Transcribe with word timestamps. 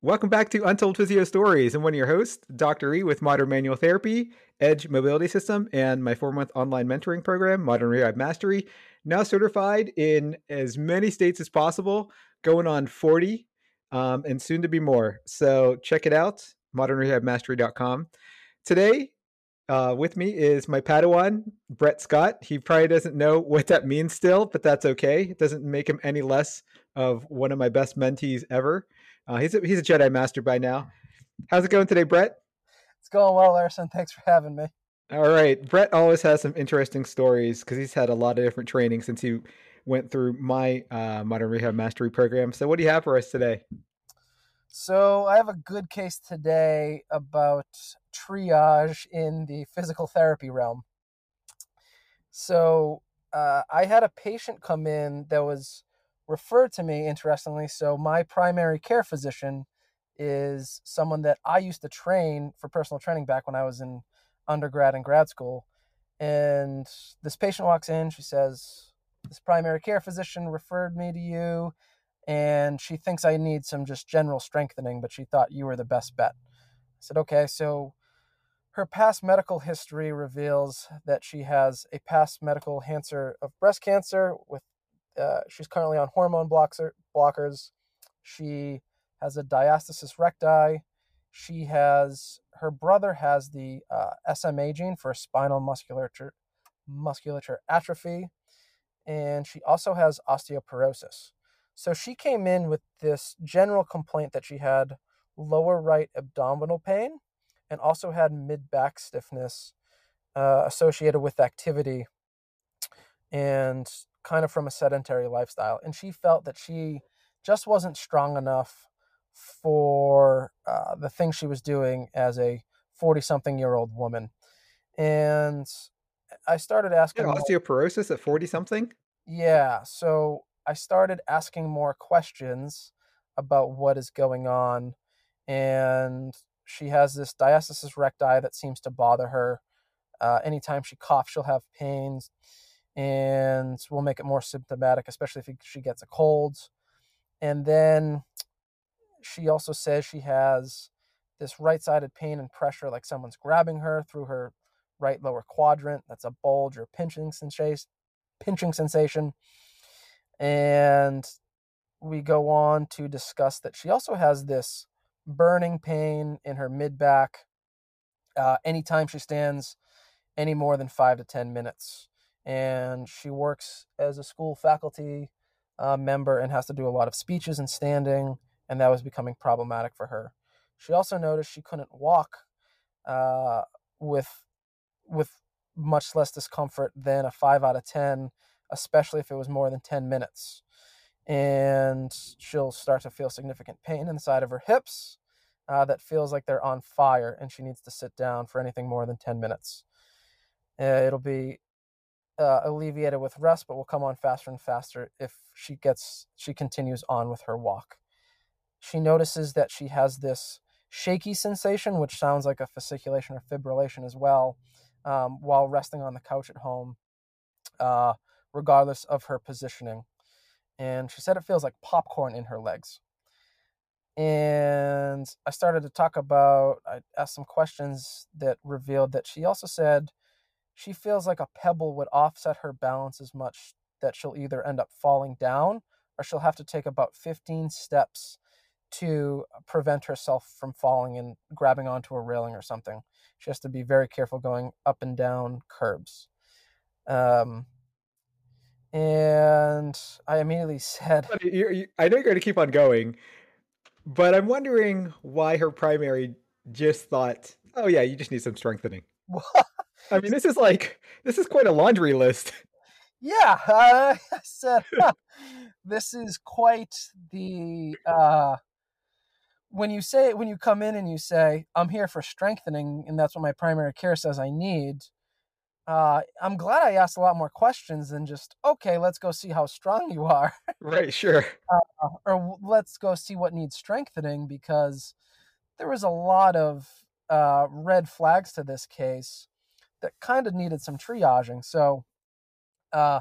Welcome 0.00 0.30
back 0.30 0.48
to 0.50 0.62
Untold 0.62 0.96
Physio 0.96 1.24
Stories. 1.24 1.74
I'm 1.74 1.82
one 1.82 1.92
of 1.92 1.96
your 1.96 2.06
hosts, 2.06 2.46
Dr. 2.54 2.94
E 2.94 3.02
with 3.02 3.20
Modern 3.20 3.48
Manual 3.48 3.74
Therapy, 3.74 4.30
Edge 4.60 4.88
Mobility 4.88 5.26
System, 5.26 5.68
and 5.72 6.04
my 6.04 6.14
four 6.14 6.30
month 6.30 6.52
online 6.54 6.86
mentoring 6.86 7.24
program, 7.24 7.64
Modern 7.64 7.88
Rehab 7.88 8.14
Mastery. 8.14 8.68
Now 9.04 9.24
certified 9.24 9.90
in 9.96 10.36
as 10.48 10.78
many 10.78 11.10
states 11.10 11.40
as 11.40 11.48
possible, 11.48 12.12
going 12.42 12.68
on 12.68 12.86
40 12.86 13.44
um, 13.90 14.22
and 14.24 14.40
soon 14.40 14.62
to 14.62 14.68
be 14.68 14.78
more. 14.78 15.18
So 15.26 15.74
check 15.82 16.06
it 16.06 16.12
out, 16.12 16.46
modernrehabmastery.com. 16.76 18.06
Today, 18.64 19.10
uh, 19.68 19.96
with 19.98 20.16
me 20.16 20.30
is 20.32 20.68
my 20.68 20.80
Padawan, 20.80 21.42
Brett 21.70 22.00
Scott. 22.00 22.38
He 22.40 22.60
probably 22.60 22.86
doesn't 22.86 23.16
know 23.16 23.40
what 23.40 23.66
that 23.66 23.84
means 23.84 24.12
still, 24.12 24.46
but 24.46 24.62
that's 24.62 24.84
okay. 24.84 25.22
It 25.22 25.38
doesn't 25.38 25.64
make 25.64 25.90
him 25.90 25.98
any 26.04 26.22
less 26.22 26.62
of 26.94 27.24
one 27.28 27.50
of 27.50 27.58
my 27.58 27.68
best 27.68 27.98
mentees 27.98 28.44
ever. 28.48 28.86
Uh, 29.28 29.36
he's 29.36 29.54
a, 29.54 29.60
he's 29.60 29.78
a 29.78 29.82
Jedi 29.82 30.10
Master 30.10 30.40
by 30.40 30.56
now. 30.56 30.90
How's 31.48 31.64
it 31.64 31.70
going 31.70 31.86
today, 31.86 32.04
Brett? 32.04 32.36
It's 32.98 33.10
going 33.10 33.34
well, 33.34 33.54
Erson. 33.56 33.88
Thanks 33.92 34.10
for 34.10 34.22
having 34.26 34.56
me. 34.56 34.64
All 35.12 35.28
right, 35.28 35.62
Brett 35.68 35.92
always 35.92 36.22
has 36.22 36.40
some 36.40 36.54
interesting 36.56 37.04
stories 37.04 37.60
because 37.60 37.76
he's 37.76 37.92
had 37.92 38.08
a 38.08 38.14
lot 38.14 38.38
of 38.38 38.44
different 38.44 38.68
training 38.68 39.02
since 39.02 39.20
he 39.20 39.38
went 39.84 40.10
through 40.10 40.34
my 40.34 40.82
uh, 40.90 41.24
Modern 41.24 41.50
Rehab 41.50 41.74
Mastery 41.74 42.10
program. 42.10 42.52
So, 42.52 42.66
what 42.66 42.78
do 42.78 42.84
you 42.84 42.90
have 42.90 43.04
for 43.04 43.16
us 43.18 43.30
today? 43.30 43.62
So, 44.66 45.26
I 45.26 45.36
have 45.36 45.48
a 45.48 45.54
good 45.54 45.88
case 45.90 46.18
today 46.18 47.04
about 47.10 47.66
triage 48.14 49.06
in 49.10 49.46
the 49.46 49.66
physical 49.74 50.06
therapy 50.06 50.50
realm. 50.50 50.82
So, 52.30 53.02
uh, 53.32 53.62
I 53.72 53.84
had 53.84 54.02
a 54.02 54.10
patient 54.10 54.60
come 54.60 54.86
in 54.86 55.26
that 55.28 55.44
was 55.44 55.84
referred 56.28 56.72
to 56.74 56.82
me, 56.82 57.06
interestingly. 57.08 57.66
So, 57.66 57.96
my 57.96 58.22
primary 58.22 58.78
care 58.78 59.02
physician 59.02 59.64
is 60.18 60.80
someone 60.84 61.22
that 61.22 61.38
I 61.44 61.58
used 61.58 61.80
to 61.82 61.88
train 61.88 62.52
for 62.58 62.68
personal 62.68 62.98
training 62.98 63.24
back 63.24 63.46
when 63.46 63.56
I 63.56 63.64
was 63.64 63.80
in 63.80 64.02
undergrad 64.46 64.94
and 64.94 65.04
grad 65.04 65.28
school. 65.28 65.64
And 66.20 66.86
this 67.22 67.36
patient 67.36 67.66
walks 67.66 67.88
in, 67.88 68.10
she 68.10 68.22
says, 68.22 68.92
This 69.28 69.40
primary 69.40 69.80
care 69.80 70.00
physician 70.00 70.48
referred 70.48 70.96
me 70.96 71.12
to 71.12 71.18
you, 71.18 71.72
and 72.26 72.80
she 72.80 72.96
thinks 72.96 73.24
I 73.24 73.36
need 73.36 73.64
some 73.64 73.84
just 73.84 74.08
general 74.08 74.40
strengthening, 74.40 75.00
but 75.00 75.12
she 75.12 75.24
thought 75.24 75.52
you 75.52 75.66
were 75.66 75.76
the 75.76 75.84
best 75.84 76.16
bet. 76.16 76.32
I 76.34 77.00
said, 77.00 77.16
Okay, 77.16 77.46
so 77.46 77.94
her 78.72 78.86
past 78.86 79.24
medical 79.24 79.60
history 79.60 80.12
reveals 80.12 80.88
that 81.06 81.24
she 81.24 81.42
has 81.42 81.86
a 81.92 82.00
past 82.00 82.42
medical 82.42 82.80
cancer 82.80 83.36
of 83.40 83.52
breast 83.60 83.80
cancer 83.82 84.34
with 84.48 84.62
uh, 85.18 85.40
she's 85.48 85.66
currently 85.68 85.98
on 85.98 86.08
hormone 86.14 86.48
blocker, 86.48 86.94
blockers. 87.16 87.70
She 88.22 88.80
has 89.22 89.36
a 89.36 89.42
diastasis 89.44 90.18
recti. 90.18 90.82
She 91.30 91.66
has 91.66 92.40
her 92.54 92.70
brother 92.70 93.14
has 93.14 93.50
the 93.50 93.80
uh, 93.90 94.10
SMA 94.34 94.72
gene 94.72 94.96
for 94.96 95.14
spinal 95.14 95.60
musculature 95.60 96.32
musculature 96.88 97.60
atrophy, 97.68 98.28
and 99.06 99.46
she 99.46 99.60
also 99.66 99.94
has 99.94 100.20
osteoporosis. 100.28 101.32
So 101.74 101.94
she 101.94 102.14
came 102.14 102.46
in 102.46 102.68
with 102.68 102.80
this 103.00 103.36
general 103.44 103.84
complaint 103.84 104.32
that 104.32 104.44
she 104.44 104.58
had 104.58 104.96
lower 105.36 105.80
right 105.80 106.10
abdominal 106.16 106.80
pain 106.80 107.18
and 107.70 107.80
also 107.80 108.10
had 108.10 108.32
mid 108.32 108.70
back 108.70 108.98
stiffness 108.98 109.72
uh, 110.36 110.64
associated 110.66 111.20
with 111.20 111.40
activity 111.40 112.06
and 113.32 113.86
kind 114.24 114.44
of 114.44 114.52
from 114.52 114.66
a 114.66 114.70
sedentary 114.70 115.28
lifestyle. 115.28 115.80
And 115.82 115.94
she 115.94 116.10
felt 116.10 116.44
that 116.44 116.58
she 116.58 117.00
just 117.44 117.66
wasn't 117.66 117.96
strong 117.96 118.36
enough 118.36 118.86
for 119.32 120.50
uh, 120.66 120.94
the 120.96 121.08
thing 121.08 121.32
she 121.32 121.46
was 121.46 121.62
doing 121.62 122.08
as 122.14 122.38
a 122.38 122.62
40 122.94 123.20
something 123.20 123.58
year 123.58 123.74
old 123.74 123.94
woman. 123.94 124.30
And 124.96 125.66
I 126.46 126.56
started 126.56 126.92
asking. 126.92 127.26
Yeah, 127.26 127.34
osteoporosis 127.34 128.10
at 128.10 128.20
40 128.20 128.46
something? 128.46 128.92
Yeah. 129.26 129.82
So 129.84 130.42
I 130.66 130.74
started 130.74 131.20
asking 131.28 131.68
more 131.68 131.94
questions 131.98 132.92
about 133.36 133.70
what 133.70 133.96
is 133.96 134.10
going 134.10 134.46
on. 134.46 134.94
And 135.46 136.34
she 136.64 136.88
has 136.88 137.14
this 137.14 137.32
diastasis 137.32 137.96
recti 137.96 138.40
that 138.40 138.54
seems 138.54 138.80
to 138.80 138.90
bother 138.90 139.28
her. 139.28 139.60
Uh, 140.20 140.40
anytime 140.44 140.82
she 140.82 140.96
coughs, 140.96 141.30
she'll 141.30 141.44
have 141.44 141.62
pains 141.78 142.30
and 142.98 143.78
will 143.92 144.02
make 144.02 144.18
it 144.18 144.26
more 144.26 144.42
symptomatic, 144.42 145.06
especially 145.06 145.40
if 145.46 145.56
she 145.62 145.80
gets 145.80 146.02
a 146.02 146.06
cold. 146.06 146.56
And 147.40 147.64
then 147.64 148.24
she 149.22 149.48
also 149.48 149.70
says 149.72 150.04
she 150.04 150.20
has 150.20 150.90
this 151.38 151.60
right 151.60 151.80
sided 151.80 152.12
pain 152.12 152.40
and 152.40 152.50
pressure, 152.50 152.90
like 152.90 153.04
someone's 153.04 153.36
grabbing 153.36 153.78
her 153.78 154.04
through 154.10 154.24
her 154.24 154.52
right 154.98 155.22
lower 155.22 155.44
quadrant. 155.46 156.02
That's 156.08 156.24
a 156.24 156.34
bulge 156.42 156.76
or 156.76 156.88
pinching 156.92 157.30
sensation. 157.30 157.86
Pinching 158.40 158.72
sensation. 158.72 159.32
And 160.40 161.24
we 162.00 162.20
go 162.20 162.48
on 162.48 162.86
to 162.86 163.06
discuss 163.06 163.60
that 163.60 163.76
she 163.76 163.90
also 163.90 164.14
has 164.14 164.46
this 164.46 164.88
burning 165.24 165.78
pain 165.78 166.38
in 166.44 166.56
her 166.56 166.68
mid 166.68 166.98
back 166.98 167.46
uh, 168.36 168.56
anytime 168.64 169.06
she 169.06 169.20
stands 169.20 169.76
any 170.36 170.54
more 170.54 170.76
than 170.76 170.88
five 170.88 171.18
to 171.18 171.24
10 171.24 171.52
minutes 171.52 172.08
and 172.44 173.08
she 173.08 173.30
works 173.30 173.86
as 173.98 174.18
a 174.18 174.24
school 174.24 174.54
faculty 174.54 175.30
uh, 175.78 175.96
member 175.96 176.38
and 176.38 176.50
has 176.50 176.66
to 176.66 176.72
do 176.72 176.86
a 176.86 176.90
lot 176.90 177.08
of 177.08 177.14
speeches 177.14 177.58
and 177.58 177.68
standing, 177.70 178.38
and 178.68 178.80
that 178.80 178.88
was 178.88 179.02
becoming 179.02 179.34
problematic 179.38 179.92
for 179.96 180.06
her. 180.06 180.32
She 180.76 180.92
also 180.92 181.18
noticed 181.18 181.50
she 181.50 181.62
couldn't 181.62 181.88
walk 181.92 182.38
uh, 183.06 183.62
with 184.00 184.44
with 185.06 185.30
much 185.76 186.14
less 186.14 186.30
discomfort 186.30 186.92
than 186.94 187.24
a 187.24 187.30
five 187.30 187.64
out 187.64 187.76
of 187.76 187.84
10, 187.84 188.30
especially 188.70 189.20
if 189.20 189.30
it 189.30 189.36
was 189.36 189.48
more 189.48 189.70
than 189.70 189.80
10 189.80 190.08
minutes. 190.08 190.62
And 191.26 192.12
she'll 192.38 192.72
start 192.72 193.02
to 193.02 193.10
feel 193.10 193.30
significant 193.30 193.78
pain 193.84 194.08
inside 194.08 194.42
of 194.42 194.50
her 194.50 194.62
hips 194.66 195.18
uh, 195.68 195.84
that 195.84 196.00
feels 196.00 196.32
like 196.32 196.46
they're 196.46 196.64
on 196.64 196.80
fire, 196.80 197.36
and 197.40 197.52
she 197.52 197.62
needs 197.62 197.80
to 197.82 197.90
sit 197.90 198.16
down 198.16 198.46
for 198.46 198.60
anything 198.60 198.88
more 198.88 199.06
than 199.06 199.16
10 199.16 199.38
minutes. 199.38 199.84
Uh, 200.80 201.02
it'll 201.06 201.18
be 201.18 201.58
uh, 202.38 202.60
alleviated 202.64 203.20
with 203.20 203.38
rest, 203.38 203.66
but 203.66 203.76
will 203.76 203.84
come 203.84 204.02
on 204.02 204.16
faster 204.16 204.50
and 204.50 204.60
faster 204.60 205.10
if 205.18 205.34
she 205.54 205.76
gets 205.76 206.26
she 206.36 206.54
continues 206.54 207.04
on 207.08 207.28
with 207.30 207.42
her 207.42 207.56
walk. 207.56 207.96
She 208.80 209.00
notices 209.00 209.54
that 209.54 209.70
she 209.70 209.88
has 209.88 210.18
this 210.18 210.60
shaky 210.88 211.34
sensation, 211.34 211.98
which 211.98 212.16
sounds 212.18 212.46
like 212.46 212.60
a 212.60 212.66
fasciculation 212.68 213.32
or 213.32 213.42
fibrillation 213.50 214.04
as 214.04 214.16
well, 214.16 214.56
um, 215.04 215.40
while 215.40 215.68
resting 215.68 216.02
on 216.02 216.14
the 216.14 216.20
couch 216.20 216.48
at 216.50 216.58
home, 216.58 216.96
uh, 217.80 218.14
regardless 218.52 219.04
of 219.04 219.24
her 219.24 219.38
positioning. 219.38 220.04
And 220.78 221.10
she 221.10 221.20
said 221.20 221.36
it 221.36 221.44
feels 221.44 221.64
like 221.64 221.74
popcorn 221.82 222.34
in 222.34 222.44
her 222.44 222.60
legs. 222.60 223.00
And 224.16 225.26
I 225.46 225.50
started 225.50 225.82
to 225.82 225.90
talk 225.90 226.16
about, 226.16 226.78
I 226.86 227.00
asked 227.16 227.34
some 227.36 227.44
questions 227.44 228.26
that 228.36 228.58
revealed 228.64 229.12
that 229.12 229.26
she 229.28 229.44
also 229.44 229.66
said 229.68 230.10
she 230.78 230.92
feels 230.92 231.26
like 231.26 231.40
a 231.40 231.48
pebble 231.56 231.96
would 231.96 232.06
offset 232.12 232.58
her 232.62 232.72
balance 232.72 233.20
as 233.20 233.34
much 233.34 233.74
that 234.00 234.14
she'll 234.14 234.36
either 234.36 234.64
end 234.64 234.78
up 234.78 234.88
falling 235.02 235.34
down 235.40 235.80
or 236.16 236.22
she'll 236.22 236.38
have 236.38 236.54
to 236.54 236.62
take 236.62 236.86
about 236.86 237.16
15 237.16 237.68
steps 237.68 238.38
to 238.92 239.44
prevent 239.66 240.04
herself 240.04 240.54
from 240.56 240.72
falling 240.72 241.18
and 241.18 241.34
grabbing 241.52 241.88
onto 241.88 242.14
a 242.14 242.20
railing 242.20 242.54
or 242.54 242.62
something. 242.62 243.00
She 243.38 243.50
has 243.50 243.58
to 243.60 243.68
be 243.68 243.82
very 243.82 244.06
careful 244.06 244.38
going 244.38 244.70
up 244.86 244.98
and 245.02 245.16
down 245.16 245.62
curbs. 245.66 246.28
Um, 247.08 247.66
and 248.92 250.00
I 250.28 250.38
immediately 250.38 250.78
said, 250.78 251.26
I 251.32 252.08
know 252.08 252.16
you're 252.16 252.22
going 252.22 252.34
to 252.34 252.40
keep 252.40 252.56
on 252.56 252.70
going, 252.70 253.16
but 254.06 254.32
I'm 254.32 254.46
wondering 254.46 255.12
why 255.22 255.56
her 255.56 255.72
primary 255.72 256.36
just 256.70 257.06
thought, 257.06 257.56
oh, 257.74 257.88
yeah, 257.88 258.02
you 258.02 258.14
just 258.14 258.30
need 258.30 258.42
some 258.42 258.56
strengthening. 258.56 259.02
I 260.10 260.20
mean, 260.20 260.30
this 260.30 260.44
is 260.44 260.56
like 260.56 261.00
this 261.24 261.38
is 261.38 261.46
quite 261.46 261.66
a 261.66 261.72
laundry 261.72 262.14
list. 262.14 262.52
Yeah, 263.20 263.58
uh, 263.66 264.16
I 264.32 264.40
said 264.42 264.84
this 265.84 266.14
is 266.14 266.38
quite 266.38 266.94
the 267.32 267.96
uh, 268.06 268.56
when 269.70 269.90
you 269.90 270.00
say 270.00 270.34
when 270.34 270.48
you 270.48 270.56
come 270.56 270.82
in 270.82 270.94
and 270.94 271.10
you 271.10 271.18
say 271.18 271.66
I'm 271.74 271.88
here 271.88 272.08
for 272.08 272.22
strengthening, 272.22 273.04
and 273.06 273.18
that's 273.18 273.34
what 273.34 273.42
my 273.42 273.52
primary 273.52 273.92
care 273.92 274.16
says 274.16 274.38
I 274.38 274.50
need. 274.50 275.04
Uh, 275.86 276.20
I'm 276.42 276.58
glad 276.58 276.82
I 276.82 276.92
asked 276.92 277.16
a 277.16 277.20
lot 277.20 277.36
more 277.36 277.48
questions 277.48 278.10
than 278.10 278.26
just 278.26 278.56
okay, 278.64 278.98
let's 278.98 279.18
go 279.18 279.30
see 279.30 279.48
how 279.48 279.66
strong 279.66 280.10
you 280.10 280.24
are. 280.24 280.52
right, 280.80 281.12
sure. 281.12 281.46
Uh, 281.72 282.08
or 282.26 282.58
let's 282.62 282.98
go 282.98 283.14
see 283.14 283.36
what 283.36 283.54
needs 283.54 283.76
strengthening 283.76 284.46
because 284.46 285.14
there 285.78 285.88
was 285.88 286.02
a 286.02 286.10
lot 286.10 286.56
of 286.56 286.86
uh, 287.30 287.66
red 287.70 288.08
flags 288.08 288.52
to 288.52 288.62
this 288.62 288.86
case 288.86 289.48
that 290.02 290.12
kind 290.20 290.46
of 290.46 290.54
needed 290.54 290.80
some 290.80 290.96
triaging. 290.96 291.64
So, 291.64 292.04
uh, 292.92 293.20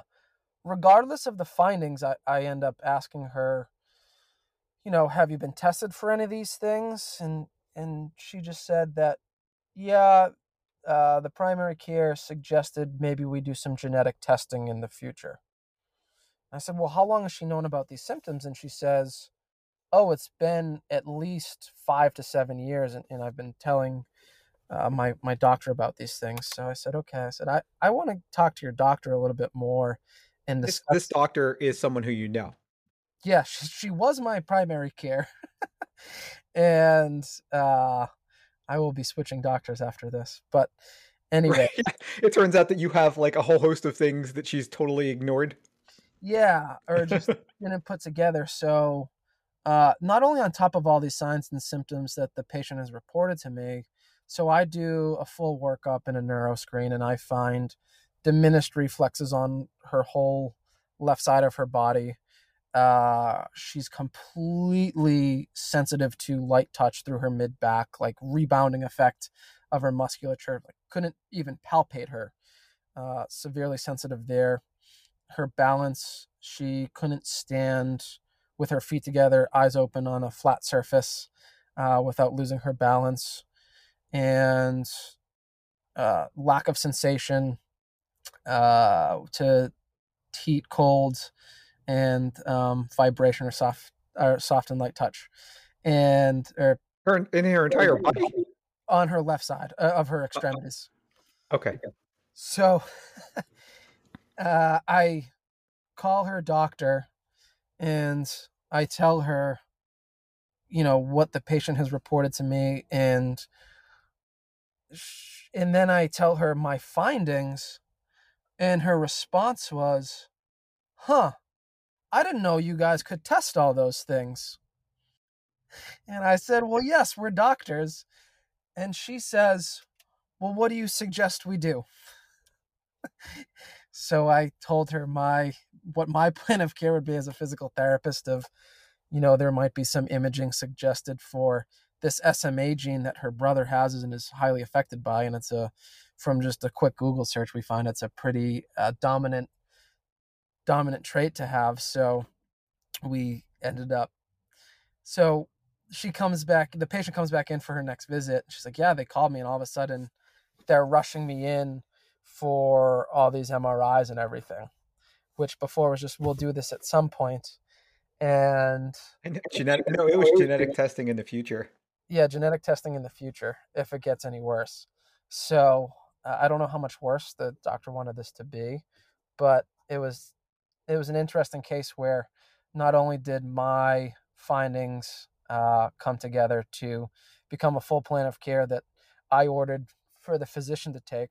regardless 0.63 1.25
of 1.25 1.37
the 1.37 1.45
findings, 1.45 2.03
I, 2.03 2.15
I 2.25 2.43
end 2.43 2.63
up 2.63 2.75
asking 2.83 3.29
her, 3.33 3.69
you 4.85 4.91
know, 4.91 5.07
have 5.09 5.31
you 5.31 5.37
been 5.37 5.53
tested 5.53 5.93
for 5.93 6.11
any 6.11 6.23
of 6.23 6.29
these 6.29 6.55
things? 6.55 7.17
And 7.19 7.47
and 7.75 8.11
she 8.17 8.41
just 8.41 8.65
said 8.65 8.95
that, 8.95 9.19
yeah, 9.75 10.29
uh, 10.87 11.19
the 11.19 11.29
primary 11.29 11.75
care 11.75 12.15
suggested 12.15 12.99
maybe 12.99 13.25
we 13.25 13.41
do 13.41 13.53
some 13.53 13.75
genetic 13.75 14.15
testing 14.21 14.67
in 14.67 14.81
the 14.81 14.87
future. 14.87 15.39
I 16.51 16.59
said, 16.59 16.77
well, 16.77 16.87
how 16.89 17.05
long 17.05 17.23
has 17.23 17.31
she 17.33 17.45
known 17.45 17.65
about 17.65 17.89
these 17.89 18.01
symptoms? 18.01 18.45
And 18.45 18.55
she 18.55 18.69
says, 18.69 19.29
oh, 19.91 20.11
it's 20.11 20.31
been 20.39 20.81
at 20.89 21.07
least 21.07 21.71
five 21.75 22.13
to 22.15 22.23
seven 22.23 22.57
years, 22.59 22.95
and, 22.95 23.05
and 23.09 23.21
I've 23.23 23.37
been 23.37 23.55
telling 23.59 24.05
uh, 24.69 24.89
my 24.89 25.13
my 25.23 25.35
doctor 25.35 25.71
about 25.71 25.97
these 25.97 26.17
things. 26.17 26.49
So 26.53 26.67
I 26.67 26.73
said, 26.73 26.95
okay. 26.95 27.19
I 27.19 27.29
said, 27.29 27.47
I, 27.47 27.61
I 27.81 27.89
want 27.89 28.09
to 28.09 28.17
talk 28.31 28.55
to 28.55 28.65
your 28.65 28.73
doctor 28.73 29.13
a 29.13 29.19
little 29.19 29.35
bit 29.35 29.51
more. 29.53 29.99
And 30.47 30.63
this, 30.63 30.81
this 30.89 31.07
doctor 31.07 31.57
is 31.59 31.79
someone 31.79 32.03
who 32.03 32.11
you 32.11 32.29
know. 32.29 32.55
Yeah, 33.25 33.43
she, 33.43 33.65
she 33.65 33.89
was 33.89 34.19
my 34.21 34.39
primary 34.39 34.91
care, 34.95 35.27
and 36.55 37.25
uh, 37.51 38.05
I 38.69 38.79
will 38.79 38.93
be 38.93 39.03
switching 39.03 39.41
doctors 39.41 39.81
after 39.81 40.09
this. 40.09 40.41
But 40.51 40.69
anyway, 41.31 41.69
right. 41.77 41.95
it 42.23 42.33
turns 42.33 42.55
out 42.55 42.69
that 42.69 42.77
you 42.77 42.89
have 42.89 43.17
like 43.17 43.35
a 43.35 43.41
whole 43.41 43.59
host 43.59 43.85
of 43.85 43.97
things 43.97 44.33
that 44.33 44.47
she's 44.47 44.67
totally 44.67 45.09
ignored. 45.09 45.57
Yeah, 46.21 46.75
or 46.87 47.05
just 47.05 47.27
didn't 47.61 47.85
put 47.85 48.01
together. 48.01 48.45
So, 48.47 49.09
uh, 49.67 49.93
not 49.99 50.23
only 50.23 50.39
on 50.39 50.49
top 50.49 50.75
of 50.75 50.87
all 50.87 51.01
these 51.01 51.13
signs 51.13 51.49
and 51.51 51.61
symptoms 51.61 52.15
that 52.15 52.35
the 52.35 52.43
patient 52.43 52.79
has 52.79 52.93
reported 52.93 53.37
to 53.37 53.49
me, 53.49 53.83
so 54.25 54.47
I 54.47 54.63
do 54.63 55.17
a 55.19 55.25
full 55.25 55.59
workup 55.59 56.03
and 56.07 56.15
a 56.15 56.21
neuro 56.21 56.55
screen, 56.55 56.93
and 56.93 57.03
I 57.03 57.17
find 57.17 57.75
diminished 58.23 58.77
reflexes 58.77 59.33
on 59.33 59.67
her 59.91 60.03
whole 60.03 60.55
left 60.99 61.21
side 61.21 61.43
of 61.43 61.55
her 61.55 61.65
body. 61.65 62.15
Uh, 62.73 63.43
she's 63.53 63.89
completely 63.89 65.49
sensitive 65.53 66.17
to 66.19 66.45
light 66.45 66.69
touch 66.71 67.03
through 67.03 67.19
her 67.19 67.29
mid 67.29 67.59
back, 67.59 67.99
like 67.99 68.15
rebounding 68.21 68.83
effect 68.83 69.29
of 69.69 69.81
her 69.81 69.91
musculature. 69.91 70.61
Like 70.63 70.75
couldn't 70.89 71.15
even 71.33 71.59
palpate 71.69 72.07
her. 72.07 72.31
Uh, 72.95 73.25
severely 73.27 73.77
sensitive 73.77 74.27
there. 74.27 74.61
Her 75.31 75.47
balance, 75.47 76.27
she 76.39 76.87
couldn't 76.93 77.27
stand 77.27 78.05
with 78.57 78.69
her 78.69 78.81
feet 78.81 79.03
together, 79.03 79.47
eyes 79.53 79.75
open 79.75 80.07
on 80.07 80.23
a 80.23 80.31
flat 80.31 80.63
surface, 80.63 81.29
uh, 81.75 82.01
without 82.03 82.33
losing 82.33 82.59
her 82.59 82.73
balance. 82.73 83.43
And 84.11 84.89
uh, 85.95 86.27
lack 86.35 86.67
of 86.67 86.77
sensation 86.77 87.57
uh, 88.45 89.19
to 89.33 89.71
heat, 90.43 90.69
cold, 90.69 91.31
and 91.87 92.35
um, 92.47 92.87
vibration 92.95 93.47
or 93.47 93.51
soft 93.51 93.91
or 94.15 94.39
soft 94.39 94.71
and 94.71 94.79
light 94.79 94.95
touch, 94.95 95.29
and 95.83 96.47
or 96.57 96.79
her 97.05 97.27
in 97.33 97.45
her 97.45 97.65
entire 97.65 97.97
body? 97.97 98.21
on 98.89 99.09
her 99.09 99.21
left 99.21 99.43
side 99.43 99.73
uh, 99.77 99.91
of 99.95 100.07
her 100.09 100.23
extremities. 100.23 100.89
Okay. 101.51 101.77
So 102.33 102.83
uh, 104.37 104.79
I 104.87 105.29
call 105.95 106.25
her 106.25 106.41
doctor 106.41 107.07
and 107.79 108.31
I 108.71 108.85
tell 108.85 109.21
her, 109.21 109.59
you 110.69 110.83
know, 110.83 110.97
what 110.97 111.31
the 111.31 111.41
patient 111.41 111.77
has 111.77 111.91
reported 111.91 112.33
to 112.33 112.43
me 112.43 112.85
and 112.91 113.45
and 115.53 115.73
then 115.73 115.89
I 115.89 116.07
tell 116.07 116.37
her 116.37 116.55
my 116.55 116.77
findings, 116.77 117.79
and 118.59 118.83
her 118.83 118.97
response 118.97 119.71
was, 119.71 120.27
Huh, 120.95 121.33
I 122.11 122.23
didn't 122.23 122.41
know 122.43 122.57
you 122.57 122.75
guys 122.75 123.03
could 123.03 123.23
test 123.23 123.57
all 123.57 123.73
those 123.73 124.03
things. 124.03 124.59
And 126.07 126.23
I 126.23 126.35
said, 126.37 126.63
Well, 126.63 126.81
yes, 126.81 127.17
we're 127.17 127.31
doctors. 127.31 128.05
And 128.75 128.95
she 128.95 129.19
says, 129.19 129.81
Well, 130.39 130.53
what 130.53 130.69
do 130.69 130.75
you 130.75 130.87
suggest 130.87 131.45
we 131.45 131.57
do? 131.57 131.83
so 133.91 134.29
I 134.29 134.51
told 134.61 134.91
her 134.91 135.07
my 135.07 135.53
what 135.93 136.09
my 136.09 136.29
plan 136.31 136.61
of 136.61 136.75
care 136.75 136.93
would 136.93 137.05
be 137.05 137.15
as 137.15 137.27
a 137.27 137.33
physical 137.33 137.71
therapist 137.75 138.27
of 138.27 138.45
you 139.11 139.21
know 139.21 139.37
there 139.37 139.51
might 139.51 139.73
be 139.73 139.83
some 139.83 140.07
imaging 140.09 140.51
suggested 140.51 141.21
for 141.21 141.65
this 142.01 142.21
SMA 142.33 142.75
gene 142.75 143.03
that 143.03 143.17
her 143.17 143.31
brother 143.31 143.65
has 143.65 143.95
and 143.95 144.13
is 144.13 144.29
highly 144.29 144.61
affected 144.61 145.03
by, 145.03 145.23
and 145.23 145.35
it's 145.35 145.51
a 145.51 145.71
from 146.17 146.41
just 146.41 146.63
a 146.63 146.69
quick 146.69 146.95
Google 146.95 147.25
search 147.25 147.53
we 147.53 147.61
find 147.61 147.87
it's 147.87 148.01
a 148.01 148.09
pretty 148.09 148.65
uh, 148.77 148.93
dominant 149.01 149.49
dominant 150.65 151.03
trait 151.03 151.35
to 151.35 151.47
have. 151.47 151.81
So 151.81 152.25
we 153.03 153.43
ended 153.61 153.91
up 153.91 154.11
so 155.03 155.47
she 155.91 156.11
comes 156.11 156.43
back 156.43 156.73
the 156.75 156.87
patient 156.87 157.15
comes 157.15 157.31
back 157.31 157.49
in 157.49 157.59
for 157.59 157.73
her 157.73 157.83
next 157.83 158.07
visit 158.07 158.43
she's 158.49 158.65
like 158.65 158.77
yeah 158.77 158.93
they 158.93 159.05
called 159.05 159.31
me 159.31 159.39
and 159.39 159.47
all 159.47 159.55
of 159.55 159.61
a 159.61 159.65
sudden 159.65 160.09
they're 160.67 160.85
rushing 160.85 161.25
me 161.25 161.45
in 161.45 161.81
for 162.23 163.07
all 163.13 163.31
these 163.31 163.49
mris 163.49 164.09
and 164.09 164.19
everything 164.19 164.67
which 165.37 165.57
before 165.59 165.89
was 165.89 166.01
just 166.01 166.19
we'll 166.19 166.33
do 166.33 166.51
this 166.51 166.71
at 166.71 166.85
some 166.85 167.09
point 167.09 167.57
and, 168.19 168.95
and 169.23 169.39
genetic 169.53 169.85
no 169.97 170.07
it 170.07 170.17
was 170.17 170.29
genetic 170.37 170.73
testing 170.73 171.07
in 171.07 171.15
the 171.15 171.23
future 171.23 171.69
yeah, 172.09 172.27
genetic 172.27 172.63
testing 172.63 172.95
in 172.95 173.03
the 173.03 173.09
future 173.09 173.57
if 173.75 173.91
it 173.93 174.01
gets 174.01 174.25
any 174.25 174.39
worse. 174.39 174.87
So 175.29 175.89
uh, 176.25 176.37
I 176.41 176.47
don't 176.47 176.59
know 176.59 176.67
how 176.67 176.77
much 176.77 177.01
worse 177.01 177.33
the 177.37 177.55
doctor 177.63 177.91
wanted 177.91 178.15
this 178.15 178.31
to 178.33 178.43
be, 178.43 178.79
but 179.37 179.65
it 179.89 179.97
was 179.97 180.33
it 180.87 180.97
was 180.97 181.09
an 181.09 181.15
interesting 181.15 181.61
case 181.61 181.93
where 181.97 182.29
not 182.73 182.95
only 182.95 183.17
did 183.17 183.43
my 183.43 184.13
findings 184.35 185.27
uh, 185.49 185.89
come 185.99 186.17
together 186.17 186.63
to 186.71 187.09
become 187.49 187.75
a 187.75 187.81
full 187.81 188.01
plan 188.01 188.25
of 188.25 188.39
care 188.39 188.65
that 188.67 188.83
I 189.31 189.47
ordered 189.47 189.87
for 190.21 190.37
the 190.37 190.45
physician 190.45 190.93
to 190.93 191.01
take, 191.01 191.29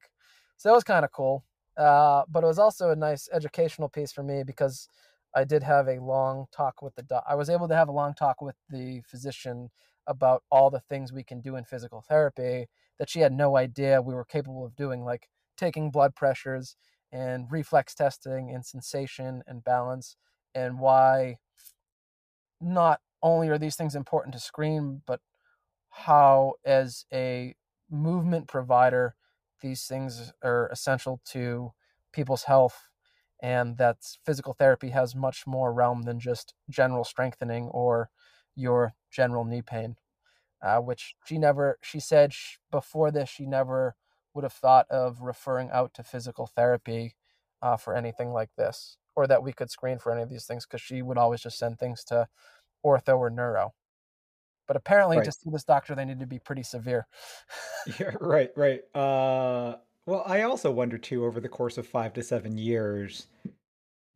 So 0.57 0.69
that 0.69 0.75
was 0.75 0.85
kind 0.85 1.05
of 1.05 1.13
cool. 1.13 1.45
Uh, 1.77 2.23
but 2.29 2.43
it 2.43 2.47
was 2.47 2.59
also 2.59 2.91
a 2.91 2.97
nice 2.97 3.29
educational 3.33 3.89
piece 3.89 4.13
for 4.13 4.23
me 4.23 4.43
because 4.43 4.89
I 5.35 5.45
did 5.45 5.63
have 5.63 5.89
a 5.89 6.01
long 6.01 6.47
talk 6.51 6.81
with 6.81 6.95
the 6.95 7.03
doc. 7.03 7.25
I 7.29 7.35
was 7.35 7.51
able 7.51 7.69
to 7.69 7.75
have 7.75 7.89
a 7.89 7.93
long 7.93 8.15
talk 8.15 8.41
with 8.41 8.57
the 8.71 9.03
physician 9.07 9.71
about 10.07 10.43
all 10.51 10.71
the 10.71 10.81
things 10.81 11.13
we 11.13 11.25
can 11.25 11.41
do 11.41 11.57
in 11.57 11.65
physical 11.65 12.01
therapy 12.01 12.67
that 12.99 13.11
she 13.11 13.21
had 13.21 13.33
no 13.33 13.57
idea 13.57 14.01
we 14.01 14.15
were 14.15 14.25
capable 14.25 14.65
of 14.65 14.77
doing, 14.77 15.05
like 15.05 15.29
taking 15.59 15.91
blood 15.91 16.15
pressures 16.15 16.77
and 17.13 17.47
reflex 17.51 17.95
testing 17.95 18.51
and 18.51 18.65
sensation 18.65 19.43
and 19.47 19.63
balance, 19.65 20.17
and 20.55 20.79
why 20.79 21.37
not 22.61 23.01
only 23.23 23.49
are 23.49 23.59
these 23.59 23.77
things 23.77 23.95
important 23.95 24.35
to 24.35 24.41
screen, 24.41 25.03
but 25.07 25.21
how, 25.91 26.55
as 26.65 27.05
a 27.13 27.55
movement 27.91 28.49
provider, 28.49 29.15
these 29.61 29.85
things 29.87 30.33
are 30.43 30.69
essential 30.69 31.21
to 31.25 31.73
people's 32.13 32.45
health 32.45 32.89
and 33.43 33.77
that 33.77 33.99
physical 34.25 34.55
therapy 34.55 34.91
has 34.91 35.15
much 35.15 35.47
more 35.47 35.73
realm 35.73 36.03
than 36.03 36.19
just 36.19 36.55
general 36.71 37.05
strengthening 37.05 37.67
or 37.69 38.11
your 38.55 38.95
general 39.11 39.45
knee 39.45 39.63
pain 39.63 39.97
uh, 40.63 40.79
which 40.79 41.15
she 41.25 41.39
never 41.39 41.79
she 41.83 42.01
said 42.01 42.33
before 42.71 43.11
this 43.11 43.29
she 43.29 43.47
never 43.47 43.95
would 44.35 44.45
have 44.45 44.53
thought 44.53 44.87
of 44.91 45.21
referring 45.21 45.71
out 45.71 45.93
to 45.95 46.03
physical 46.03 46.47
therapy 46.47 47.15
uh, 47.63 47.77
for 47.77 47.95
anything 47.95 48.33
like 48.33 48.51
this 48.57 48.97
or 49.15 49.27
that 49.27 49.43
we 49.43 49.53
could 49.53 49.71
screen 49.71 49.99
for 49.99 50.13
any 50.13 50.23
of 50.23 50.31
these 50.31 50.47
things 50.47 50.67
because 50.67 50.81
she 50.81 51.03
would 51.03 51.19
always 51.19 51.41
just 51.41 51.59
send 51.59 51.79
things 51.79 52.05
to 52.05 52.27
ortho 52.85 53.19
or 53.19 53.31
neuro 53.31 53.73
but 54.67 54.77
apparently 54.77 55.21
Right. 55.21 55.23
to 55.23 55.33
see 55.33 55.51
this 55.51 55.65
doctor 55.65 55.95
they 55.95 56.05
need 56.05 56.21
to 56.21 56.27
be 56.27 56.39
pretty 56.39 56.63
severe 56.63 57.07
Yeah, 57.85 58.17
right, 58.21 58.51
right. 58.57 58.83
Uh, 58.95 59.79
well, 60.07 60.23
I 60.27 60.43
also 60.43 60.71
wonder 60.71 60.99
too, 60.99 61.25
over 61.25 61.41
the 61.41 61.49
course 61.49 61.79
of 61.79 61.87
five 61.87 62.13
to 62.15 62.23
seven 62.23 62.59
years, 62.59 63.29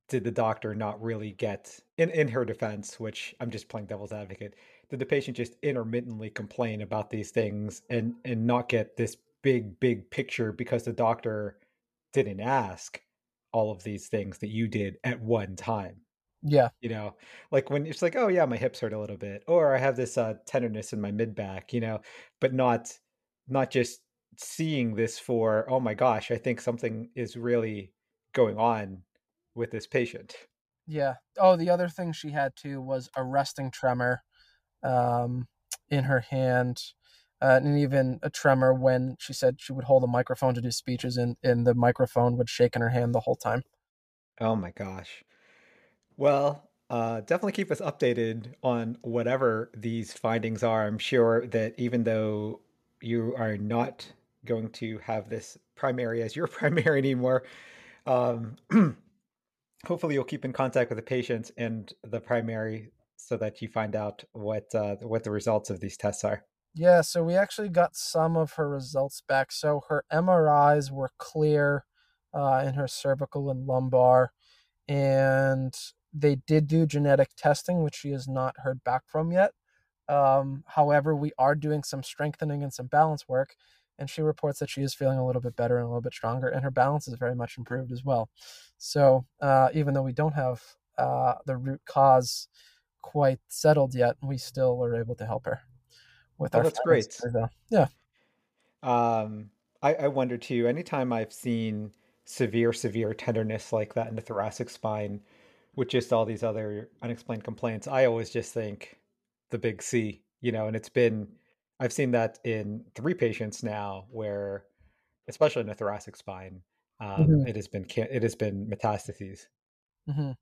did 0.09 0.25
the 0.25 0.31
doctor 0.33 0.75
not 0.75 1.01
really 1.03 1.33
get, 1.33 1.81
in 1.99 2.11
in 2.11 2.29
her 2.29 2.45
defense, 2.45 3.01
which 3.01 3.35
I'm 3.41 3.51
just 3.51 3.69
playing 3.69 3.87
devil's 3.89 4.13
advocate, 4.13 4.57
did 4.91 5.01
the 5.01 5.07
patient 5.07 5.37
just 5.37 5.57
intermittently 5.63 6.31
complain 6.31 6.83
about 6.83 7.11
these 7.11 7.31
things 7.33 7.83
and 7.91 8.17
and 8.25 8.47
not 8.47 8.69
get 8.69 8.97
this 8.97 9.17
big, 9.43 9.81
big 9.81 10.11
picture 10.11 10.53
because 10.53 10.85
the 10.85 10.93
doctor 10.93 11.61
didn't 12.13 12.41
ask 12.41 13.03
all 13.53 13.73
of 13.73 13.85
these 13.85 14.09
things 14.09 14.39
that 14.41 14.49
you 14.51 14.69
did 14.69 14.99
at 15.05 15.21
one 15.23 15.57
time? 15.57 16.03
Yeah 16.43 16.71
you 16.81 16.89
know 16.89 17.15
like 17.51 17.71
when 17.71 17.87
it's 17.87 18.03
like 18.03 18.17
oh 18.17 18.29
yeah 18.29 18.45
my 18.47 18.57
hips 18.57 18.81
hurt 18.81 18.93
a 18.93 18.99
little 18.99 19.17
bit 19.17 19.45
or 19.47 19.75
i 19.75 19.79
have 19.79 19.97
this 19.97 20.17
uh 20.17 20.35
tenderness 20.47 20.93
in 20.93 21.01
my 21.01 21.11
mid 21.11 21.35
back 21.35 21.73
you 21.73 21.81
know 21.81 22.01
but 22.41 22.55
not 22.55 22.99
not 23.49 23.71
just 23.71 24.03
seeing 24.39 24.95
this 24.95 25.19
for 25.19 25.69
oh 25.71 25.81
my 25.81 25.95
gosh 25.95 26.31
i 26.31 26.37
think 26.39 26.61
something 26.61 27.11
is 27.15 27.37
really 27.37 27.93
going 28.33 28.59
on 28.59 29.03
with 29.55 29.71
this 29.71 29.87
patient 29.87 30.35
Yeah. 30.87 31.17
Oh, 31.39 31.57
the 31.57 31.71
other 31.71 31.89
thing 31.89 32.13
she 32.13 32.31
had 32.31 32.57
too 32.57 32.81
was 32.81 33.09
a 33.17 33.25
resting 33.25 33.71
tremor 33.71 34.23
um, 34.83 35.49
in 35.91 36.05
her 36.05 36.21
hand, 36.21 36.83
uh, 37.43 37.61
and 37.63 37.79
even 37.79 38.21
a 38.23 38.31
tremor 38.31 38.75
when 38.75 39.17
she 39.21 39.33
said 39.35 39.61
she 39.61 39.73
would 39.73 39.85
hold 39.87 40.05
a 40.05 40.09
microphone 40.09 40.55
to 40.55 40.63
do 40.63 40.71
speeches, 40.73 41.17
and, 41.17 41.37
and 41.45 41.67
the 41.67 41.75
microphone 41.75 42.37
would 42.39 42.51
shake 42.51 42.77
in 42.77 42.83
her 42.83 42.91
hand 42.91 43.15
the 43.15 43.21
whole 43.21 43.37
time. 43.37 43.65
oh 44.41 44.57
my 44.57 44.71
gosh 44.73 45.23
well 46.17 46.71
uh 46.91 47.21
definitely 47.21 47.53
keep 47.53 47.71
us 47.71 47.81
updated 47.81 48.55
on 48.63 48.97
whatever 49.03 49.71
these 49.77 50.13
findings 50.13 50.63
are 50.63 50.87
i'm 50.87 50.99
sure 50.99 51.47
that 51.47 51.75
even 51.79 52.05
though 52.05 52.61
you 53.01 53.35
are 53.37 53.57
not 53.57 54.13
going 54.45 54.69
to 54.71 54.99
have 54.99 55.29
this 55.29 55.59
primary 55.77 56.23
as 56.23 56.35
your 56.35 56.47
primary 56.59 56.99
anymore 56.99 57.45
um 58.07 58.57
hopefully 59.87 60.15
you'll 60.15 60.25
keep 60.25 60.45
in 60.45 60.53
contact 60.53 60.91
with 60.91 60.97
the 60.97 61.03
patients 61.03 61.51
and 61.57 61.93
the 62.05 62.21
primary 62.21 62.91
so 63.17 63.37
that 63.37 63.61
you 63.63 63.69
find 63.69 63.95
out 63.95 64.25
what 64.33 64.75
uh, 64.75 64.97
what 64.97 65.25
the 65.25 65.31
results 65.31 65.71
of 65.71 65.81
these 65.81 65.97
tests 65.97 66.25
are. 66.25 66.45
Yeah, 66.75 67.01
so 67.01 67.25
we 67.25 67.35
actually 67.35 67.69
got 67.69 67.97
some 67.97 68.37
of 68.37 68.53
her 68.53 68.69
results 68.69 69.23
back. 69.27 69.53
So 69.53 69.83
her 69.89 70.05
MRIs 70.13 70.91
were 70.91 71.11
clear 71.19 71.85
uh, 72.33 72.65
in 72.67 72.75
her 72.75 72.89
cervical 72.89 73.51
and 73.51 73.67
lumbar, 73.67 74.33
and 74.89 75.75
they 76.13 76.37
did 76.37 76.67
do 76.67 76.87
genetic 76.87 77.31
testing, 77.37 77.83
which 77.83 77.95
she 77.97 78.11
has 78.11 78.29
not 78.29 78.57
heard 78.59 78.83
back 78.85 79.03
from 79.07 79.33
yet. 79.33 79.53
Um, 80.09 80.65
however, 80.67 81.15
we 81.15 81.33
are 81.39 81.55
doing 81.55 81.83
some 81.85 82.03
strengthening 82.03 82.63
and 82.63 82.73
some 82.73 82.87
balance 82.87 83.29
work, 83.29 83.55
and 83.99 84.11
she 84.11 84.23
reports 84.23 84.59
that 84.59 84.71
she 84.71 84.83
is 84.83 84.95
feeling 84.95 85.19
a 85.19 85.27
little 85.27 85.43
bit 85.43 85.57
better 85.57 85.77
and 85.77 85.85
a 85.85 85.89
little 85.89 86.01
bit 86.01 86.15
stronger, 86.15 86.49
and 86.49 86.65
her 86.65 86.71
balance 86.71 87.07
is 87.07 87.15
very 87.15 87.35
much 87.35 87.57
improved 87.59 87.93
as 87.93 88.05
well. 88.05 88.29
So 88.79 89.27
uh, 89.41 89.69
even 89.75 89.95
though 89.95 90.03
we 90.03 90.13
don't 90.13 90.35
have 90.35 90.63
uh, 90.99 91.35
the 91.47 91.57
root 91.57 91.83
cause 91.85 92.49
quite 93.03 93.41
settled 93.49 93.95
yet, 93.95 94.17
we 94.23 94.37
still 94.39 94.83
are 94.85 94.97
able 94.97 95.15
to 95.17 95.27
help 95.27 95.47
her 95.47 95.61
with 96.39 96.55
Oh, 96.55 96.59
our 96.59 96.65
that's 96.65 96.81
great. 96.81 97.21
though. 97.33 97.49
Yeah. 97.71 97.89
Um, 98.83 99.51
I, 99.83 99.95
I 99.95 100.09
wonder 100.09 100.37
too. 100.39 100.67
Anytime 100.67 101.13
I've 101.13 101.33
seen 101.33 101.93
severe, 102.25 102.73
severe 102.73 103.15
tenderness 103.15 103.73
like 103.73 103.95
that 103.95 104.09
in 104.09 104.17
the 104.17 104.23
thoracic 104.23 104.71
spine, 104.71 105.23
with 105.77 105.89
just 105.89 106.13
all 106.13 106.25
these 106.27 106.43
other 106.43 106.91
unexplained 107.03 107.45
complaints, 107.45 107.87
I 107.89 108.07
always 108.07 108.31
just 108.31 108.53
think 108.55 109.01
the 109.51 109.59
big 109.59 109.83
C. 109.83 110.25
You 110.41 110.53
know, 110.53 110.67
and 110.67 110.77
it's 110.77 110.89
been 110.89 111.37
I've 111.81 111.93
seen 111.93 112.13
that 112.13 112.39
in 112.45 112.87
three 112.95 113.15
patients 113.15 113.63
now, 113.63 114.07
where 114.11 114.67
especially 115.29 115.63
in 115.63 115.69
the 115.69 115.75
thoracic 115.75 116.17
spine, 116.17 116.63
um, 117.01 117.39
Mhm. 117.39 117.47
it 117.47 117.57
has 117.57 117.69
been 117.69 117.87
it 117.97 118.23
has 118.23 118.35
been 118.37 118.69
metastases. 118.69 119.43
hmm 120.07 120.33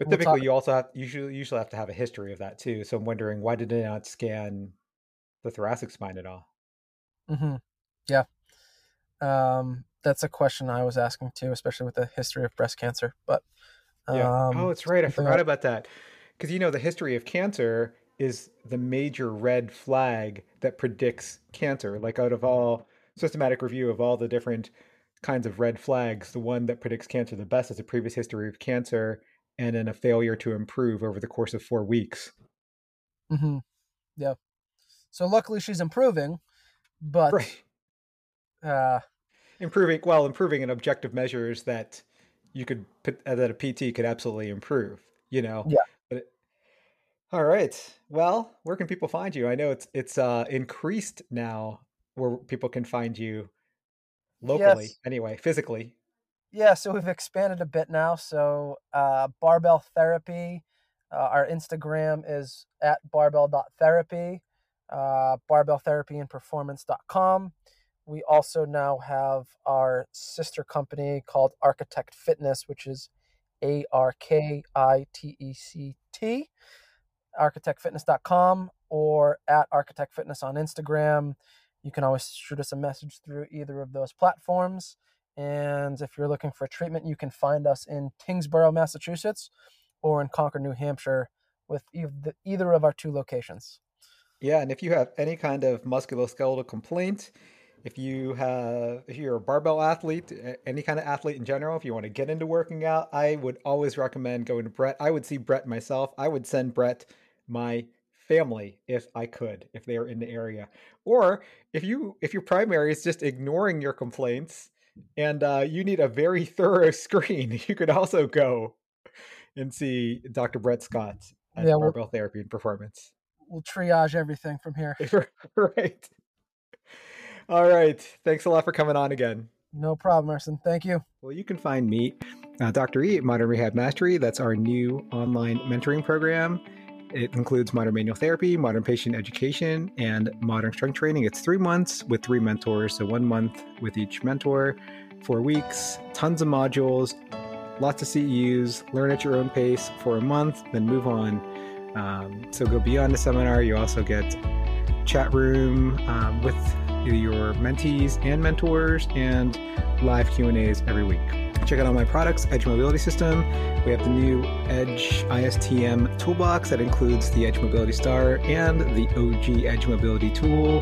But 0.00 0.08
We'll 0.08 0.10
typically, 0.10 0.42
you 0.42 0.50
also 0.52 0.72
have 0.72 0.90
usually 0.94 1.36
usually 1.36 1.58
have 1.58 1.70
to 1.70 1.76
have 1.76 1.88
a 1.88 1.92
history 1.92 2.32
of 2.32 2.38
that 2.40 2.58
too. 2.58 2.82
So 2.84 2.96
I'm 2.96 3.04
wondering 3.04 3.40
why 3.42 3.54
did 3.56 3.68
they 3.68 3.82
not 3.84 4.06
scan 4.06 4.72
the 5.44 5.50
thoracic 5.52 5.90
spine 5.90 6.18
at 6.18 6.26
all? 6.26 6.54
hmm 7.28 7.56
Yeah. 8.08 8.24
Um, 9.20 9.84
that's 10.04 10.22
a 10.24 10.30
question 10.30 10.70
I 10.70 10.84
was 10.84 10.98
asking 10.98 11.32
too, 11.34 11.52
especially 11.52 11.86
with 11.86 11.96
the 11.96 12.06
history 12.16 12.44
of 12.44 12.56
breast 12.56 12.78
cancer. 12.78 13.14
But 13.26 13.44
Yeah. 14.12 14.48
um, 14.48 14.56
oh, 14.56 14.70
it's 14.70 14.86
right. 14.86 15.04
I 15.04 15.10
forgot 15.10 15.38
I- 15.38 15.42
about 15.42 15.62
that. 15.62 15.88
Because 16.36 16.52
you 16.52 16.58
know 16.58 16.70
the 16.70 16.78
history 16.78 17.16
of 17.16 17.24
cancer 17.24 17.94
is 18.18 18.50
the 18.64 18.78
major 18.78 19.32
red 19.32 19.72
flag 19.72 20.44
that 20.60 20.78
predicts 20.78 21.40
cancer. 21.52 21.98
Like 21.98 22.18
out 22.18 22.32
of 22.32 22.44
all 22.44 22.86
systematic 23.16 23.60
review 23.62 23.90
of 23.90 24.00
all 24.00 24.16
the 24.16 24.28
different 24.28 24.70
kinds 25.22 25.46
of 25.46 25.58
red 25.58 25.78
flags, 25.80 26.32
the 26.32 26.38
one 26.38 26.66
that 26.66 26.80
predicts 26.80 27.06
cancer 27.08 27.34
the 27.36 27.44
best 27.44 27.70
is 27.72 27.80
a 27.80 27.84
previous 27.84 28.14
history 28.14 28.48
of 28.48 28.58
cancer 28.60 29.20
and 29.58 29.74
then 29.74 29.88
a 29.88 29.92
failure 29.94 30.36
to 30.36 30.52
improve 30.52 31.02
over 31.02 31.18
the 31.18 31.26
course 31.26 31.54
of 31.54 31.62
four 31.62 31.84
weeks. 31.84 32.30
Mhm. 33.32 33.62
Yeah. 34.16 34.34
So 35.10 35.26
luckily 35.26 35.58
she's 35.60 35.80
improving, 35.80 36.38
but 37.00 37.32
Right. 37.32 37.64
uh, 38.62 39.00
improving 39.58 40.00
well 40.04 40.24
improving 40.26 40.62
in 40.62 40.70
objective 40.70 41.12
measures 41.14 41.64
that 41.64 42.02
you 42.58 42.64
could 42.64 42.84
put 43.04 43.20
uh, 43.26 43.34
that 43.34 43.50
a 43.50 43.54
pt 43.54 43.94
could 43.94 44.04
absolutely 44.04 44.48
improve 44.50 45.00
you 45.30 45.40
know 45.42 45.64
Yeah. 45.68 45.78
but 46.10 46.18
it- 46.18 46.32
all 47.32 47.44
right 47.44 47.98
well 48.08 48.50
where 48.64 48.76
can 48.76 48.86
people 48.86 49.08
find 49.08 49.34
you 49.36 49.48
i 49.48 49.54
know 49.54 49.70
it's 49.70 49.86
it's 49.94 50.18
uh 50.18 50.44
increased 50.50 51.22
now 51.30 51.80
where 52.14 52.36
people 52.36 52.68
can 52.68 52.84
find 52.84 53.16
you 53.18 53.48
locally 54.42 54.84
Yes. 54.84 54.98
anyway 55.06 55.36
physically 55.36 55.94
yeah, 56.50 56.72
so 56.72 56.92
we've 56.92 57.06
expanded 57.06 57.60
a 57.60 57.66
bit 57.66 57.90
now. 57.90 58.16
So 58.16 58.78
uh, 58.94 59.28
barbell 59.38 59.84
therapy, 59.94 60.64
uh, 61.12 61.28
our 61.30 61.46
Instagram 61.46 62.22
is 62.26 62.64
at 62.80 63.00
barbell.therapy, 63.10 64.40
uh, 64.88 65.36
barbelltherapyandperformance.com. 65.50 67.52
We 68.08 68.22
also 68.26 68.64
now 68.64 68.98
have 69.06 69.48
our 69.66 70.06
sister 70.12 70.64
company 70.64 71.22
called 71.26 71.52
Arkitect 71.62 72.14
Fitness, 72.14 72.64
which 72.66 72.86
is 72.86 73.10
A 73.62 73.84
R 73.92 74.14
K 74.18 74.62
I 74.74 75.04
T 75.12 75.36
E 75.38 75.52
C 75.52 75.94
T, 76.10 76.48
arkitectfitness.com 77.38 78.70
or 78.88 79.38
at 79.46 79.68
Arkitect 79.70 80.14
Fitness 80.14 80.42
on 80.42 80.54
Instagram. 80.54 81.34
You 81.82 81.90
can 81.90 82.02
always 82.02 82.28
shoot 82.30 82.58
us 82.58 82.72
a 82.72 82.76
message 82.76 83.20
through 83.22 83.44
either 83.52 83.82
of 83.82 83.92
those 83.92 84.14
platforms. 84.14 84.96
And 85.36 86.00
if 86.00 86.16
you're 86.16 86.28
looking 86.28 86.52
for 86.52 86.66
treatment, 86.66 87.06
you 87.06 87.14
can 87.14 87.28
find 87.30 87.66
us 87.66 87.86
in 87.86 88.10
Tyngsboro, 88.26 88.72
Massachusetts, 88.72 89.50
or 90.00 90.22
in 90.22 90.28
Concord, 90.28 90.62
New 90.62 90.72
Hampshire, 90.72 91.28
with 91.68 91.84
either 92.46 92.72
of 92.72 92.84
our 92.84 92.94
two 92.94 93.12
locations. 93.12 93.80
yeah 94.40 94.60
and 94.62 94.72
if 94.72 94.82
you 94.82 94.92
have 94.92 95.10
any 95.18 95.36
kind 95.36 95.62
of 95.64 95.82
musculoskeletal 95.82 96.66
complaint 96.66 97.32
if 97.88 97.96
you 97.96 98.34
have 98.34 99.02
if 99.08 99.16
you're 99.16 99.36
a 99.36 99.40
barbell 99.40 99.80
athlete 99.80 100.30
any 100.66 100.82
kind 100.82 100.98
of 100.98 101.06
athlete 101.06 101.36
in 101.36 101.44
general 101.44 101.74
if 101.74 101.86
you 101.86 101.94
want 101.94 102.02
to 102.04 102.10
get 102.10 102.28
into 102.28 102.44
working 102.44 102.84
out 102.84 103.08
i 103.14 103.36
would 103.36 103.56
always 103.64 103.96
recommend 103.96 104.44
going 104.44 104.64
to 104.64 104.68
brett 104.70 104.94
i 105.00 105.10
would 105.10 105.24
see 105.24 105.38
brett 105.38 105.66
myself 105.66 106.12
i 106.18 106.28
would 106.28 106.46
send 106.46 106.74
brett 106.74 107.06
my 107.48 107.82
family 108.28 108.76
if 108.88 109.06
i 109.14 109.24
could 109.24 109.66
if 109.72 109.86
they 109.86 109.96
are 109.96 110.06
in 110.06 110.18
the 110.18 110.28
area 110.28 110.68
or 111.06 111.42
if 111.72 111.82
you 111.82 112.14
if 112.20 112.34
your 112.34 112.42
primary 112.42 112.92
is 112.92 113.02
just 113.02 113.22
ignoring 113.22 113.80
your 113.80 113.94
complaints 113.94 114.68
and 115.16 115.42
uh, 115.42 115.64
you 115.66 115.82
need 115.82 116.00
a 116.00 116.08
very 116.08 116.44
thorough 116.58 116.90
screen, 116.90 117.60
you 117.68 117.74
could 117.76 117.88
also 117.88 118.26
go 118.26 118.74
and 119.56 119.72
see 119.72 120.20
Dr. 120.32 120.58
Brett 120.58 120.82
Scott 120.82 121.18
at 121.56 121.64
Yeah, 121.64 121.74
Barbell 121.78 121.92
we'll- 122.02 122.06
Therapy 122.08 122.40
and 122.40 122.50
Performance. 122.50 123.12
We'll 123.48 123.62
triage 123.62 124.16
everything 124.16 124.58
from 124.60 124.74
here. 124.74 124.96
right. 125.54 126.08
All 127.48 127.68
right. 127.68 128.00
Thanks 128.24 128.44
a 128.44 128.50
lot 128.50 128.64
for 128.64 128.72
coming 128.72 128.96
on 128.96 129.12
again. 129.12 129.48
No 129.72 129.96
problem, 129.96 130.34
Erson. 130.34 130.58
Thank 130.64 130.84
you. 130.84 131.02
Well, 131.22 131.32
you 131.32 131.44
can 131.44 131.56
find 131.56 131.88
me, 131.88 132.14
uh, 132.60 132.70
Dr. 132.70 133.02
E, 133.02 133.16
at 133.16 133.24
Modern 133.24 133.48
Rehab 133.48 133.74
Mastery. 133.74 134.18
That's 134.18 134.40
our 134.40 134.54
new 134.54 135.06
online 135.12 135.58
mentoring 135.60 136.04
program. 136.04 136.60
It 137.12 137.34
includes 137.34 137.72
modern 137.72 137.94
manual 137.94 138.16
therapy, 138.16 138.56
modern 138.56 138.82
patient 138.82 139.14
education, 139.16 139.90
and 139.96 140.30
modern 140.40 140.72
strength 140.72 140.96
training. 140.96 141.24
It's 141.24 141.40
three 141.40 141.56
months 141.56 142.04
with 142.04 142.22
three 142.22 142.40
mentors, 142.40 142.96
so 142.96 143.06
one 143.06 143.24
month 143.24 143.64
with 143.80 143.96
each 143.96 144.22
mentor, 144.22 144.76
four 145.22 145.40
weeks, 145.40 145.98
tons 146.12 146.42
of 146.42 146.48
modules, 146.48 147.14
lots 147.80 148.02
of 148.02 148.08
CEUs, 148.08 148.92
learn 148.92 149.10
at 149.10 149.24
your 149.24 149.36
own 149.36 149.48
pace 149.48 149.90
for 150.00 150.18
a 150.18 150.20
month, 150.20 150.62
then 150.72 150.84
move 150.84 151.06
on. 151.06 151.40
Um, 151.96 152.46
so 152.50 152.66
go 152.66 152.78
beyond 152.78 153.14
the 153.14 153.18
seminar. 153.18 153.62
You 153.62 153.76
also 153.76 154.02
get 154.02 154.36
chat 155.06 155.32
room 155.32 155.98
um, 156.06 156.42
with 156.42 156.56
your 157.14 157.54
mentees 157.54 158.22
and 158.24 158.42
mentors 158.42 159.08
and 159.14 159.58
live 160.02 160.30
Q&As 160.30 160.82
every 160.86 161.04
week. 161.04 161.20
Check 161.66 161.80
out 161.80 161.86
all 161.86 161.92
my 161.92 162.04
products, 162.04 162.46
Edge 162.50 162.66
Mobility 162.66 162.98
System. 162.98 163.40
We 163.84 163.92
have 163.92 164.02
the 164.02 164.10
new 164.10 164.44
Edge 164.68 165.24
ISTM 165.24 166.18
toolbox 166.18 166.70
that 166.70 166.80
includes 166.80 167.30
the 167.32 167.46
Edge 167.46 167.58
Mobility 167.58 167.92
Star 167.92 168.36
and 168.44 168.80
the 168.80 169.06
OG 169.16 169.64
Edge 169.64 169.86
Mobility 169.86 170.30
tool, 170.30 170.80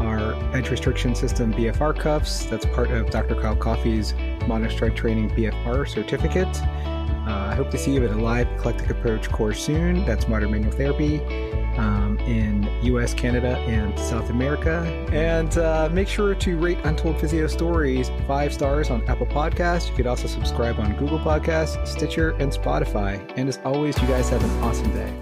our 0.00 0.34
Edge 0.56 0.70
Restriction 0.70 1.14
System 1.14 1.52
BFR 1.52 1.98
cuffs. 1.98 2.46
That's 2.46 2.64
part 2.66 2.90
of 2.90 3.10
Dr. 3.10 3.34
Kyle 3.34 3.56
Coffey's 3.56 4.14
Modern 4.46 4.70
Strength 4.70 4.96
Training 4.96 5.30
BFR 5.30 5.86
certificate. 5.88 6.56
Uh, 6.62 7.50
I 7.50 7.54
hope 7.54 7.70
to 7.70 7.78
see 7.78 7.94
you 7.94 8.04
at 8.04 8.10
a 8.10 8.16
live 8.16 8.48
eclectic 8.52 8.90
approach 8.90 9.28
course 9.30 9.62
soon. 9.62 10.04
That's 10.04 10.28
modern 10.28 10.50
manual 10.50 10.72
therapy 10.72 11.20
um, 11.78 12.18
in 12.20 12.68
US, 12.82 13.14
Canada, 13.14 13.56
and 13.68 13.98
South 13.98 14.30
America. 14.30 14.82
And 15.12 15.56
uh, 15.58 15.88
make 15.92 16.08
sure 16.08 16.34
to 16.34 16.58
rate 16.58 16.78
Untold 16.84 17.20
Physio 17.20 17.46
Stories 17.46 18.10
five 18.26 18.52
stars 18.52 18.90
on 18.90 19.02
Apple 19.08 19.26
Podcasts. 19.26 19.88
You 19.88 19.94
could 19.94 20.06
also 20.06 20.26
subscribe 20.26 20.78
on 20.78 20.96
Google 20.96 21.18
Podcasts, 21.18 21.86
Stitcher, 21.86 22.30
and 22.38 22.52
Spotify. 22.52 23.20
And 23.36 23.48
as 23.48 23.58
always, 23.64 24.00
you 24.00 24.08
guys 24.08 24.28
have 24.30 24.42
an 24.42 24.50
awesome 24.62 24.90
day. 24.92 25.21